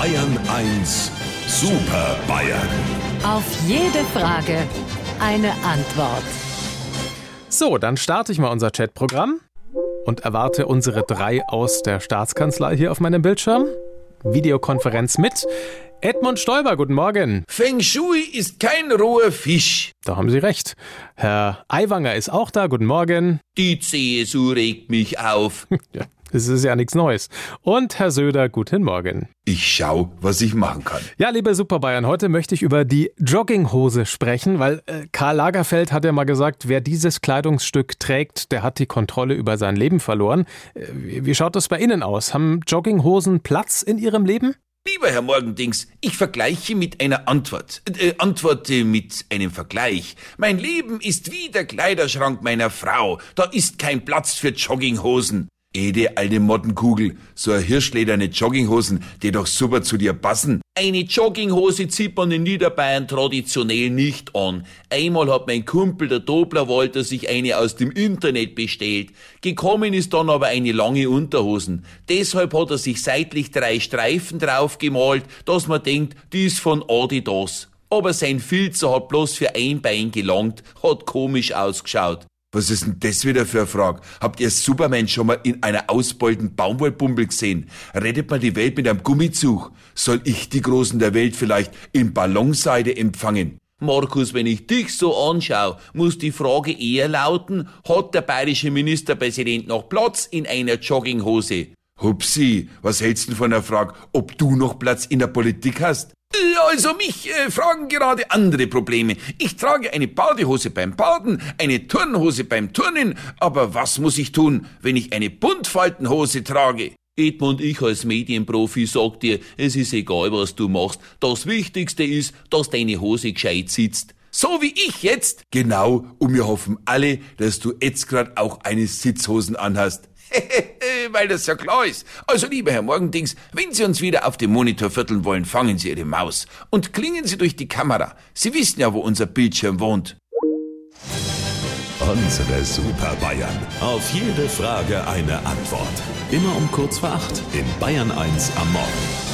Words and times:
Bayern 0.00 0.38
1 0.48 1.12
Super 1.46 2.18
Bayern. 2.26 2.68
Auf 3.22 3.44
jede 3.68 4.02
Frage 4.14 4.66
eine 5.20 5.52
Antwort. 5.62 6.24
So, 7.50 7.76
dann 7.76 7.98
starte 7.98 8.32
ich 8.32 8.38
mal 8.38 8.48
unser 8.48 8.70
Chatprogramm 8.70 9.40
und 10.06 10.20
erwarte 10.20 10.66
unsere 10.66 11.02
drei 11.02 11.46
aus 11.46 11.82
der 11.82 12.00
Staatskanzlei 12.00 12.78
hier 12.78 12.92
auf 12.92 13.00
meinem 13.00 13.20
Bildschirm. 13.20 13.66
Videokonferenz 14.24 15.18
mit 15.18 15.46
Edmund 16.00 16.38
Stoiber, 16.38 16.78
guten 16.78 16.94
Morgen. 16.94 17.44
Feng 17.46 17.80
Shui 17.80 18.20
ist 18.20 18.58
kein 18.58 18.90
roher 18.92 19.30
Fisch. 19.30 19.92
Da 20.06 20.16
haben 20.16 20.30
Sie 20.30 20.38
recht. 20.38 20.76
Herr 21.14 21.66
Aiwanger 21.68 22.14
ist 22.14 22.32
auch 22.32 22.50
da, 22.50 22.68
guten 22.68 22.86
Morgen. 22.86 23.40
Die 23.58 23.78
CSU 23.78 24.52
regt 24.52 24.90
mich 24.90 25.18
auf. 25.18 25.66
Ja, 25.92 26.06
das 26.32 26.48
ist 26.48 26.64
ja 26.64 26.76
nichts 26.76 26.94
Neues. 26.94 27.28
Und 27.62 27.98
Herr 27.98 28.10
Söder, 28.10 28.48
guten 28.48 28.82
Morgen. 28.82 29.28
Ich 29.44 29.66
schau, 29.66 30.12
was 30.20 30.40
ich 30.40 30.54
machen 30.54 30.84
kann. 30.84 31.00
Ja, 31.18 31.30
liebe 31.30 31.54
Superbayern, 31.54 32.06
heute 32.06 32.28
möchte 32.28 32.54
ich 32.54 32.62
über 32.62 32.84
die 32.84 33.10
Jogginghose 33.18 34.06
sprechen, 34.06 34.58
weil 34.58 34.82
äh, 34.86 35.06
Karl 35.12 35.36
Lagerfeld 35.36 35.92
hat 35.92 36.04
ja 36.04 36.12
mal 36.12 36.24
gesagt, 36.24 36.68
wer 36.68 36.80
dieses 36.80 37.20
Kleidungsstück 37.20 37.98
trägt, 37.98 38.52
der 38.52 38.62
hat 38.62 38.78
die 38.78 38.86
Kontrolle 38.86 39.34
über 39.34 39.58
sein 39.58 39.76
Leben 39.76 40.00
verloren. 40.00 40.46
Äh, 40.74 40.86
wie 40.92 41.34
schaut 41.34 41.56
das 41.56 41.68
bei 41.68 41.78
Ihnen 41.78 42.02
aus? 42.02 42.34
Haben 42.34 42.60
Jogginghosen 42.66 43.40
Platz 43.40 43.82
in 43.82 43.98
Ihrem 43.98 44.24
Leben? 44.24 44.54
Lieber 44.88 45.10
Herr 45.10 45.20
Morgendings, 45.20 45.88
ich 46.00 46.16
vergleiche 46.16 46.74
mit 46.74 47.02
einer 47.02 47.28
Antwort. 47.28 47.82
Äh, 47.98 48.14
antworte 48.16 48.84
mit 48.84 49.26
einem 49.30 49.50
Vergleich. 49.50 50.16
Mein 50.38 50.58
Leben 50.58 51.00
ist 51.02 51.30
wie 51.30 51.50
der 51.50 51.66
Kleiderschrank 51.66 52.42
meiner 52.42 52.70
Frau. 52.70 53.20
Da 53.34 53.44
ist 53.44 53.78
kein 53.78 54.06
Platz 54.06 54.34
für 54.34 54.48
Jogginghosen. 54.48 55.48
Ede 55.72 56.16
alte 56.16 56.40
Mottenkugel, 56.40 57.16
so 57.36 57.52
ein 57.52 57.62
hirschlederne 57.62 58.24
Jogginghosen, 58.24 59.04
die 59.22 59.30
doch 59.30 59.46
super 59.46 59.82
zu 59.82 59.98
dir 59.98 60.14
passen. 60.14 60.60
Eine 60.76 61.02
Jogginghose 61.02 61.86
zieht 61.86 62.16
man 62.16 62.32
in 62.32 62.42
Niederbayern 62.42 63.06
traditionell 63.06 63.88
nicht 63.90 64.34
an. 64.34 64.66
Einmal 64.88 65.32
hat 65.32 65.46
mein 65.46 65.64
Kumpel, 65.64 66.08
der 66.08 66.18
Dobler 66.18 66.68
Walter, 66.68 67.04
sich 67.04 67.28
eine 67.28 67.56
aus 67.56 67.76
dem 67.76 67.92
Internet 67.92 68.56
bestellt. 68.56 69.10
Gekommen 69.42 69.94
ist 69.94 70.12
dann 70.12 70.28
aber 70.28 70.46
eine 70.46 70.72
lange 70.72 71.08
Unterhosen. 71.08 71.84
Deshalb 72.08 72.52
hat 72.52 72.72
er 72.72 72.78
sich 72.78 73.00
seitlich 73.00 73.52
drei 73.52 73.78
Streifen 73.78 74.40
draufgemalt, 74.40 75.22
dass 75.44 75.68
man 75.68 75.84
denkt, 75.84 76.16
die 76.32 76.46
ist 76.46 76.58
von 76.58 76.82
Adidas. 76.88 77.68
Aber 77.90 78.12
sein 78.12 78.40
Filzer 78.40 78.92
hat 78.92 79.06
bloß 79.06 79.34
für 79.34 79.54
ein 79.54 79.80
Bein 79.80 80.10
gelangt, 80.10 80.64
hat 80.82 81.06
komisch 81.06 81.52
ausgeschaut. 81.52 82.26
Was 82.52 82.68
ist 82.68 82.84
denn 82.84 82.96
das 82.98 83.24
wieder 83.24 83.46
für 83.46 83.58
eine 83.58 83.66
Frage? 83.68 84.00
Habt 84.20 84.40
ihr 84.40 84.50
Superman 84.50 85.06
schon 85.06 85.28
mal 85.28 85.38
in 85.44 85.62
einer 85.62 85.84
ausbeulten 85.88 86.56
Baumwollbumbel 86.56 87.28
gesehen? 87.28 87.70
Rettet 87.94 88.28
man 88.28 88.40
die 88.40 88.56
Welt 88.56 88.76
mit 88.76 88.88
einem 88.88 89.04
Gummizug? 89.04 89.70
Soll 89.94 90.20
ich 90.24 90.48
die 90.48 90.60
Großen 90.60 90.98
der 90.98 91.14
Welt 91.14 91.36
vielleicht 91.36 91.72
in 91.92 92.12
Ballonseide 92.12 92.96
empfangen? 92.96 93.58
Markus, 93.78 94.34
wenn 94.34 94.46
ich 94.46 94.66
dich 94.66 94.96
so 94.96 95.16
anschaue, 95.16 95.78
muss 95.94 96.18
die 96.18 96.32
Frage 96.32 96.72
eher 96.72 97.08
lauten, 97.08 97.68
hat 97.88 98.14
der 98.14 98.22
bayerische 98.22 98.72
Ministerpräsident 98.72 99.68
noch 99.68 99.88
Platz 99.88 100.26
in 100.26 100.44
einer 100.48 100.74
Jogginghose? 100.74 101.68
Hupsi, 102.00 102.68
was 102.82 103.00
hältst 103.00 103.28
du 103.28 103.34
von 103.34 103.50
der 103.50 103.62
Frage, 103.62 103.94
ob 104.12 104.36
du 104.38 104.56
noch 104.56 104.78
Platz 104.78 105.06
in 105.06 105.18
der 105.18 105.26
Politik 105.26 105.80
hast? 105.80 106.12
Also 106.68 106.94
mich 106.94 107.28
äh, 107.28 107.50
fragen 107.50 107.88
gerade 107.88 108.30
andere 108.30 108.66
Probleme. 108.68 109.16
Ich 109.38 109.56
trage 109.56 109.92
eine 109.92 110.06
Badehose 110.06 110.70
beim 110.70 110.94
Baden, 110.94 111.42
eine 111.58 111.88
Turnhose 111.88 112.44
beim 112.44 112.72
Turnen, 112.72 113.18
aber 113.40 113.74
was 113.74 113.98
muss 113.98 114.16
ich 114.16 114.32
tun, 114.32 114.66
wenn 114.80 114.96
ich 114.96 115.12
eine 115.12 115.28
Buntfaltenhose 115.28 116.44
trage? 116.44 116.92
Edmund, 117.16 117.60
ich 117.60 117.82
als 117.82 118.04
Medienprofi 118.04 118.86
sag 118.86 119.20
dir, 119.20 119.40
es 119.56 119.76
ist 119.76 119.92
egal, 119.92 120.32
was 120.32 120.54
du 120.54 120.68
machst. 120.68 121.00
Das 121.18 121.46
Wichtigste 121.46 122.04
ist, 122.04 122.32
dass 122.48 122.70
deine 122.70 123.00
Hose 123.00 123.32
gescheit 123.32 123.68
sitzt. 123.68 124.14
So 124.30 124.62
wie 124.62 124.72
ich 124.72 125.02
jetzt. 125.02 125.42
Genau, 125.50 126.06
und 126.18 126.32
wir 126.32 126.46
hoffen 126.46 126.78
alle, 126.84 127.18
dass 127.38 127.58
du 127.58 127.74
jetzt 127.82 128.08
grad 128.08 128.36
auch 128.38 128.60
eine 128.60 128.86
Sitzhosen 128.86 129.56
anhast. 129.56 130.08
Weil 131.12 131.28
das 131.28 131.46
ja 131.46 131.54
klar 131.54 131.84
ist. 131.86 132.06
Also, 132.26 132.46
lieber 132.46 132.72
Herr 132.72 132.82
Morgendings, 132.82 133.36
wenn 133.52 133.72
Sie 133.72 133.84
uns 133.84 134.00
wieder 134.00 134.26
auf 134.26 134.36
dem 134.36 134.52
Monitor 134.52 134.90
vierteln 134.90 135.24
wollen, 135.24 135.44
fangen 135.44 135.78
Sie 135.78 135.90
Ihre 135.90 136.04
Maus 136.04 136.46
und 136.70 136.92
klingen 136.92 137.26
Sie 137.26 137.36
durch 137.36 137.56
die 137.56 137.68
Kamera. 137.68 138.16
Sie 138.34 138.54
wissen 138.54 138.80
ja, 138.80 138.92
wo 138.92 139.00
unser 139.00 139.26
Bildschirm 139.26 139.80
wohnt. 139.80 140.16
Unsere 142.00 142.64
Super 142.64 143.14
Bayern. 143.20 143.56
Auf 143.80 144.12
jede 144.12 144.48
Frage 144.48 145.06
eine 145.06 145.38
Antwort. 145.46 145.86
Immer 146.30 146.56
um 146.56 146.70
kurz 146.72 146.98
vor 146.98 147.10
acht 147.10 147.42
in 147.52 147.64
Bayern 147.78 148.10
1 148.10 148.52
am 148.56 148.72
Morgen. 148.72 149.29